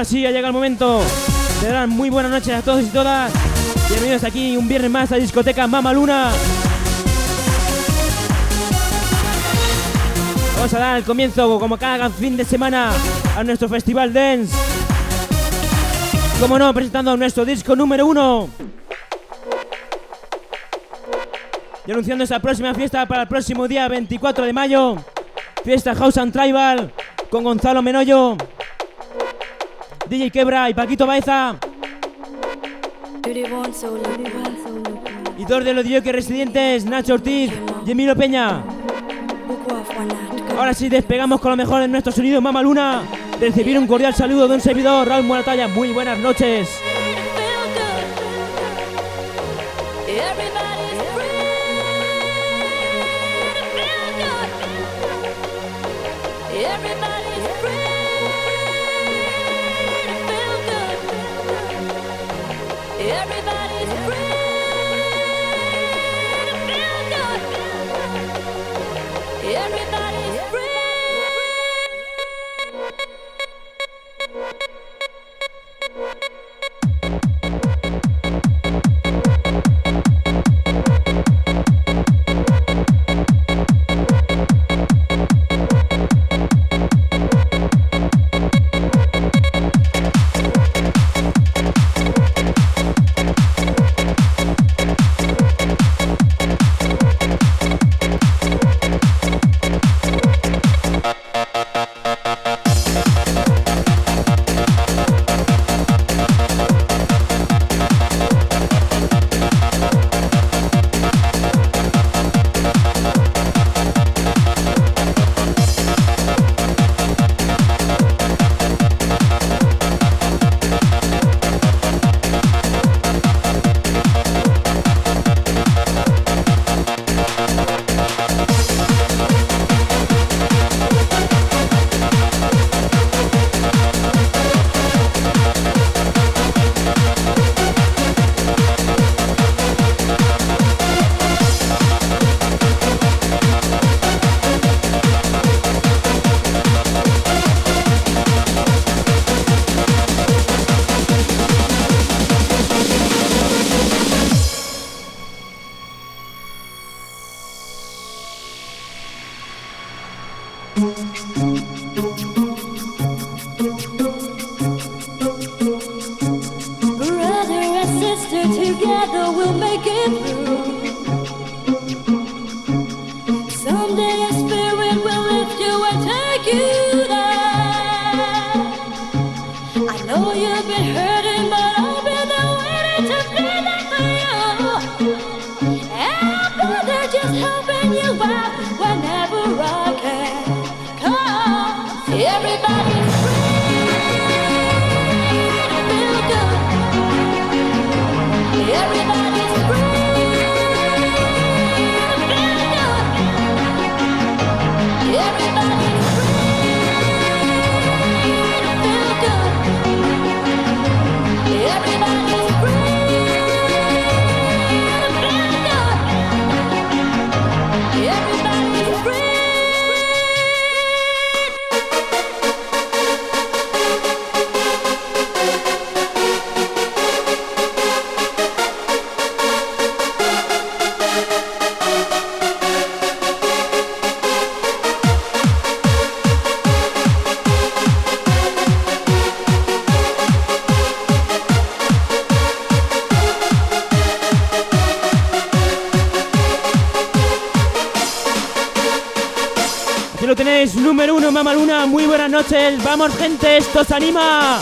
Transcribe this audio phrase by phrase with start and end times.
[0.00, 1.02] ahora sí, ya llega el momento
[1.62, 3.30] dar muy buenas noches a todos y todas.
[3.86, 6.30] Bienvenidos aquí un viernes más a discoteca Mama Luna.
[10.56, 12.92] Vamos a dar el comienzo, como cada fin de semana,
[13.36, 14.56] a nuestro festival dance.
[16.40, 18.48] Como no, presentando nuestro disco número uno.
[21.86, 24.96] Y anunciando esa próxima fiesta para el próximo día 24 de mayo.
[25.62, 26.90] Fiesta House and Tribal
[27.30, 28.38] con Gonzalo Menoyo,
[30.10, 31.56] DJ Quebra y Paquito Baeza.
[35.38, 37.52] Y dos de los que residentes, Nacho Ortiz
[37.86, 38.64] y Emilio Peña.
[40.58, 43.02] Ahora sí despegamos con lo mejor de nuestro sonido Mama Luna.
[43.40, 45.68] Recibir un cordial saludo de un servidor, Raúl Moratalla.
[45.68, 46.68] Muy buenas noches.
[252.84, 254.58] Vamos gente, esto se anima.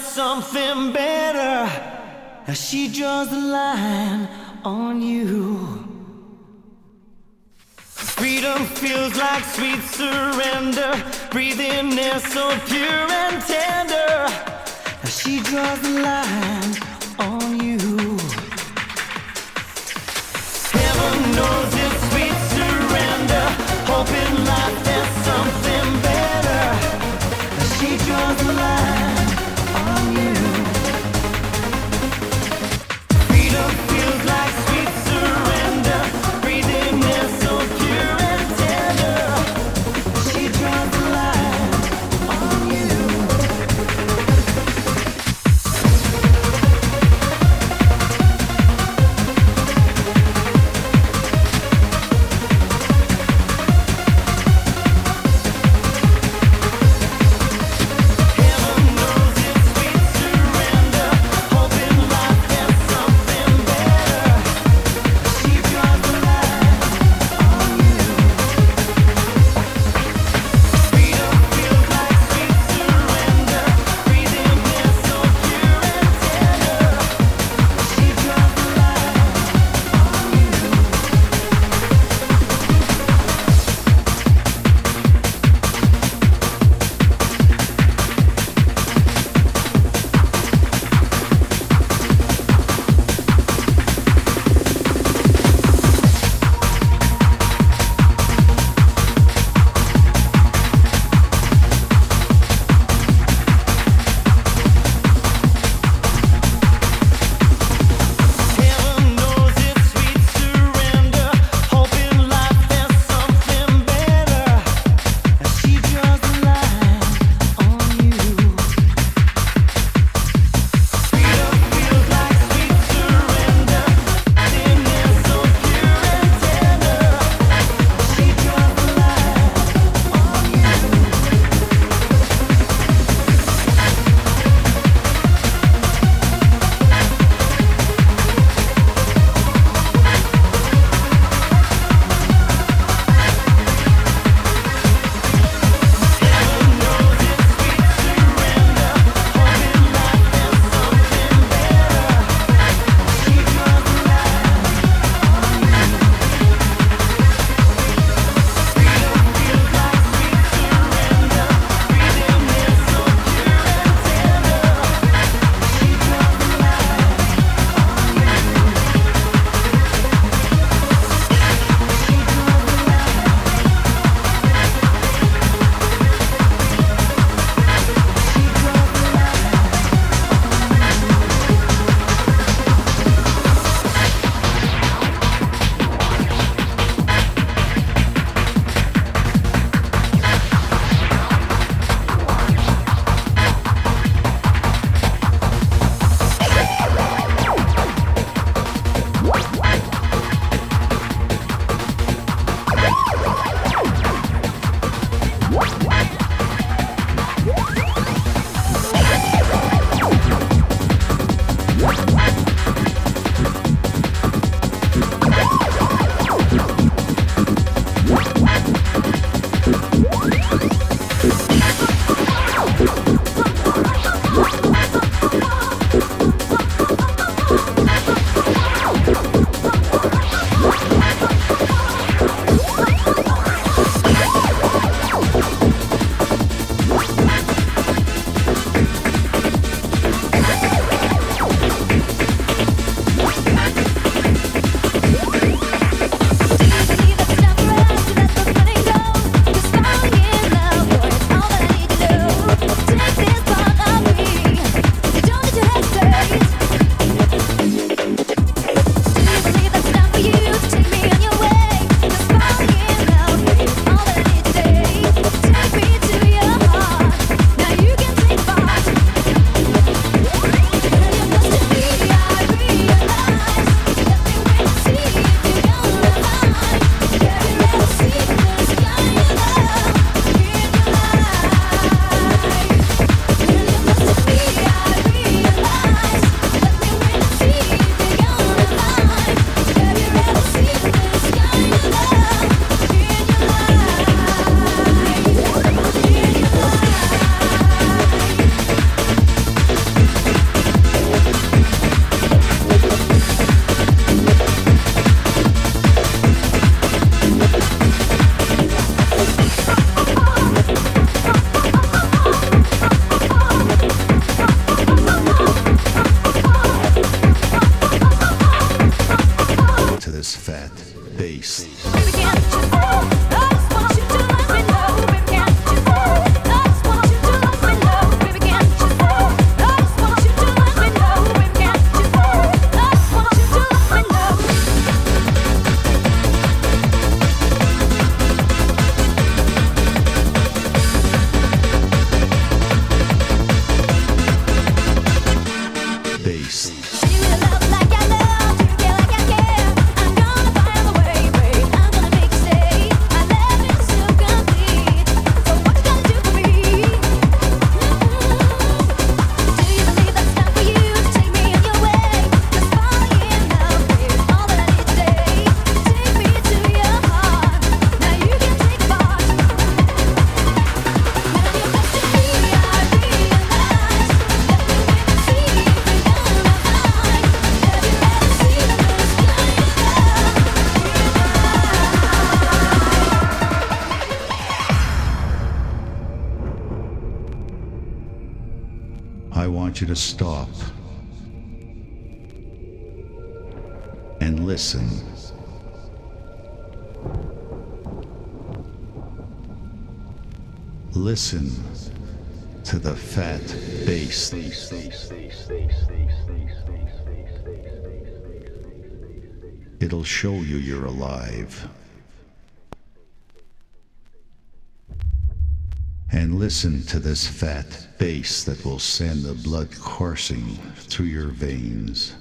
[0.00, 1.70] something better.
[2.54, 4.28] She draws the line
[4.64, 5.84] on you.
[7.76, 10.92] Freedom feels like sweet surrender.
[11.30, 14.28] Breathing air so pure and tender.
[15.06, 16.53] She draws the line.
[321.44, 321.68] Peace.
[321.92, 323.23] Peace.
[401.14, 401.48] Listen
[402.64, 403.40] to the fat
[403.86, 404.32] bass.
[409.78, 411.68] It'll show you you're alive.
[416.10, 422.16] And listen to this fat bass that will send the blood coursing through your veins.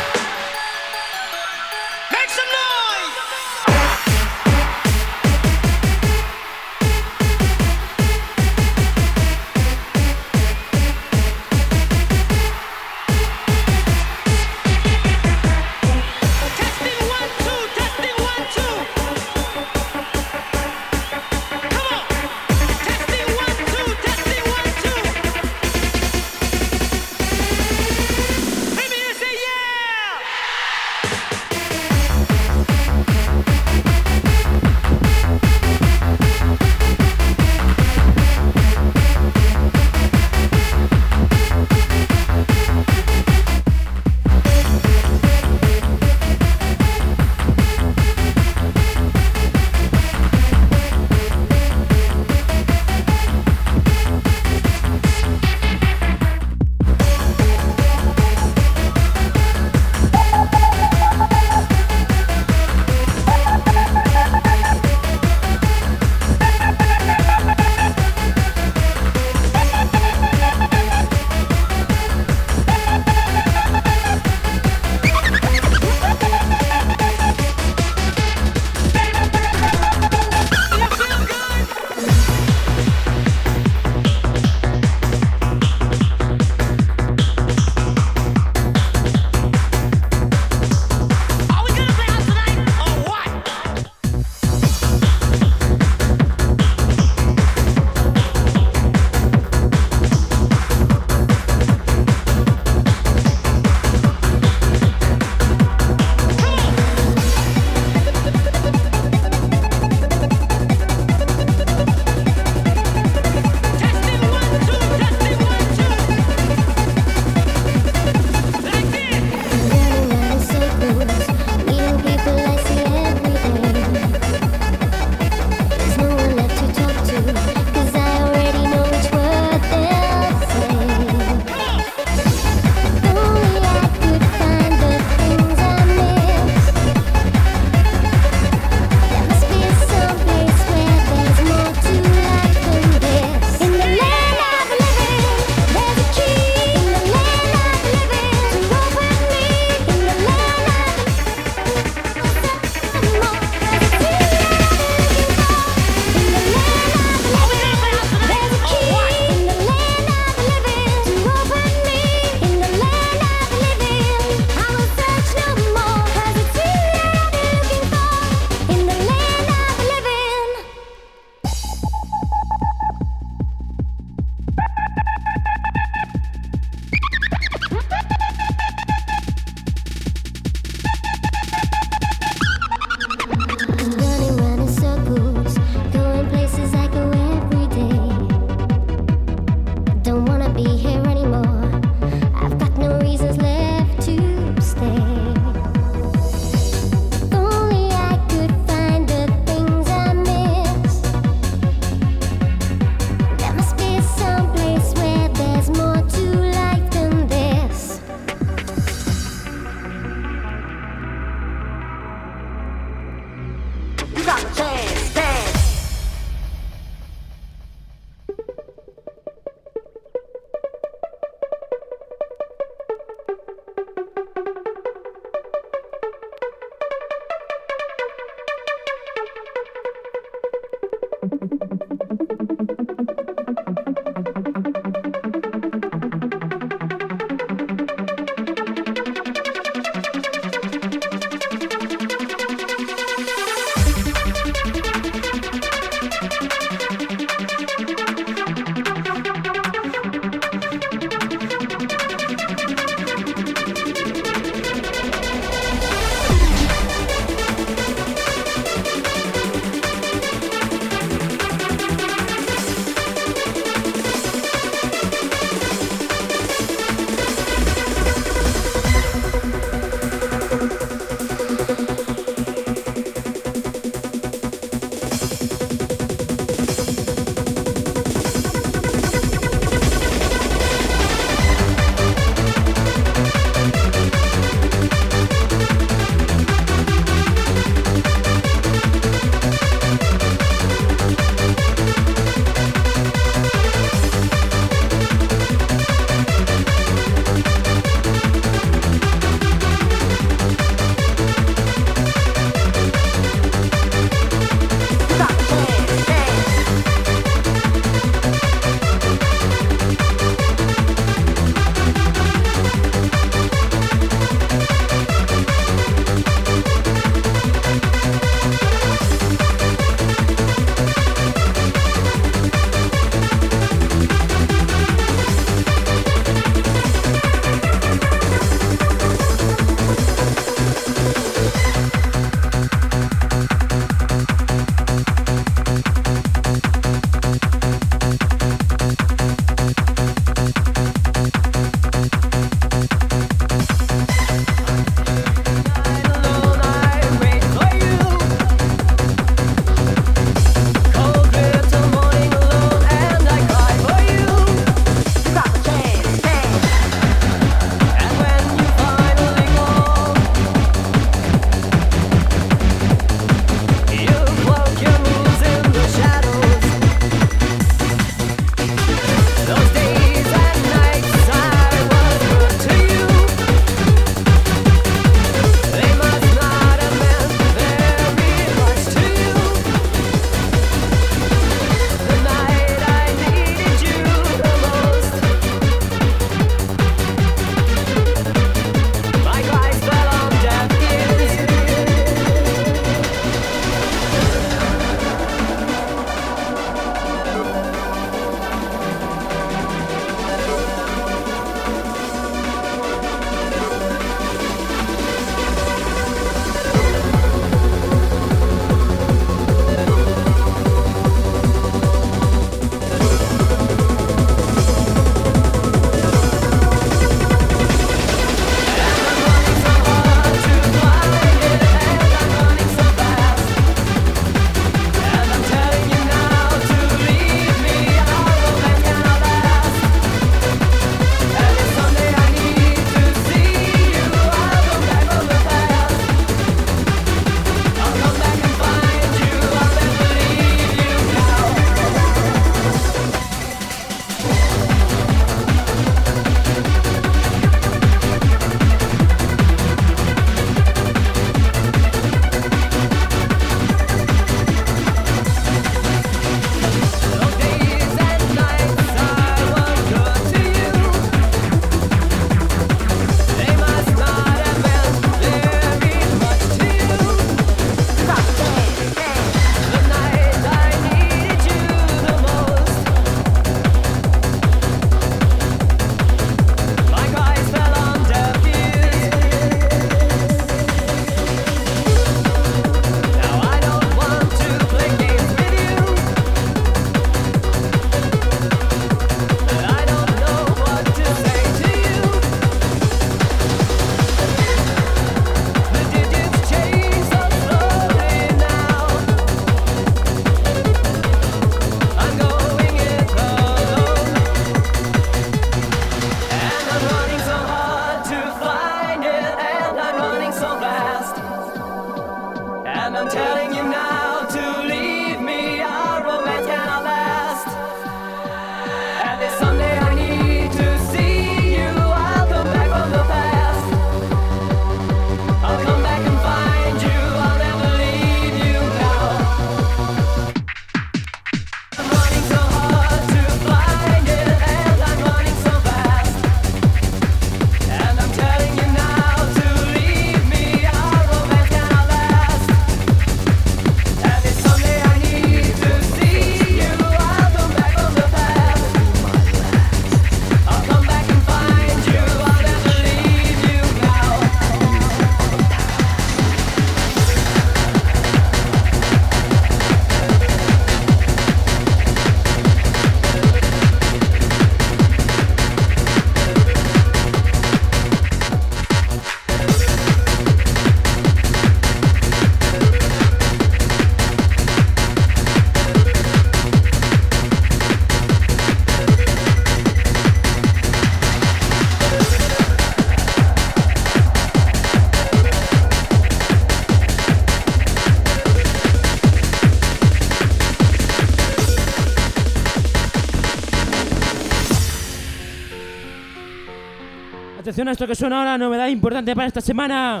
[597.58, 600.00] atención esto que suena ahora, novedad importante para esta semana.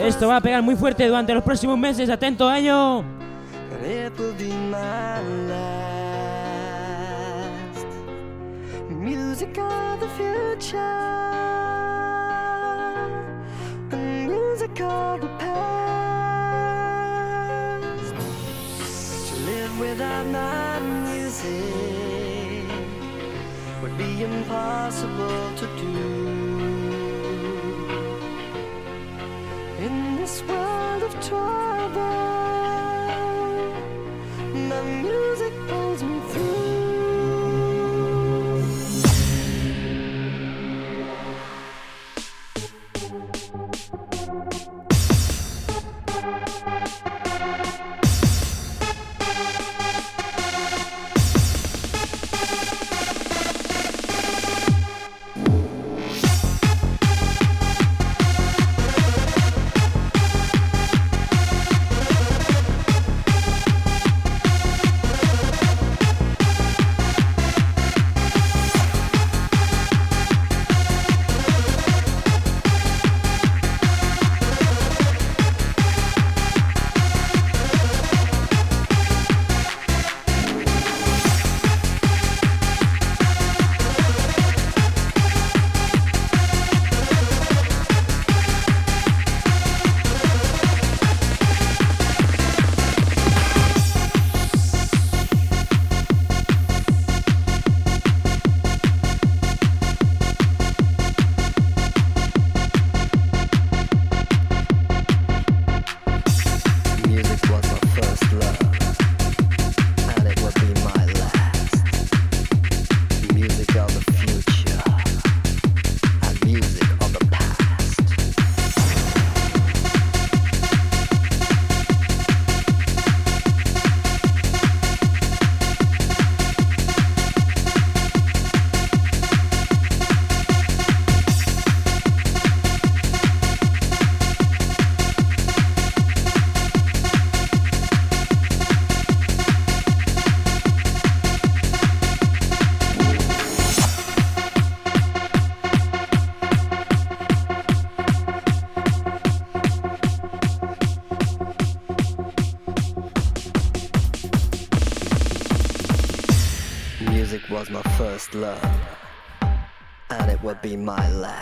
[0.00, 3.04] Esto va a pegar muy fuerte durante los próximos meses, atento a ello.
[158.34, 158.80] love,
[160.10, 161.41] and it would be my last.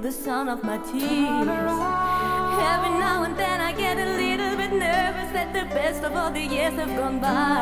[0.00, 1.74] the sound of my tears.
[2.72, 6.30] Every now and then I get a little bit nervous that the best of all
[6.30, 7.57] the years have gone by.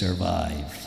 [0.00, 0.79] Survive.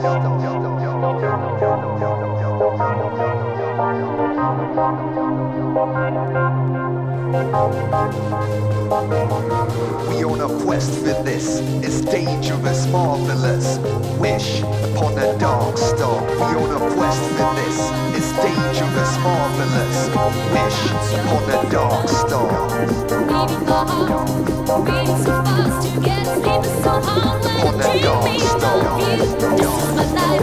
[0.00, 0.06] We
[10.24, 11.60] on a quest for this.
[11.84, 13.78] It's dangerous, marvelous.
[14.18, 14.62] Wish
[15.00, 16.22] upon a dark star.
[16.24, 16.30] We
[16.60, 17.78] on a quest for this.
[18.16, 19.98] It's dangerous, marvelous.
[20.52, 20.80] Wish
[21.16, 22.50] upon a dark star.
[22.84, 23.86] Reading far,
[24.84, 27.44] reading so fast to get sleep is so hard.
[27.44, 28.80] Upon a dark star.
[29.98, 30.40] Up and down.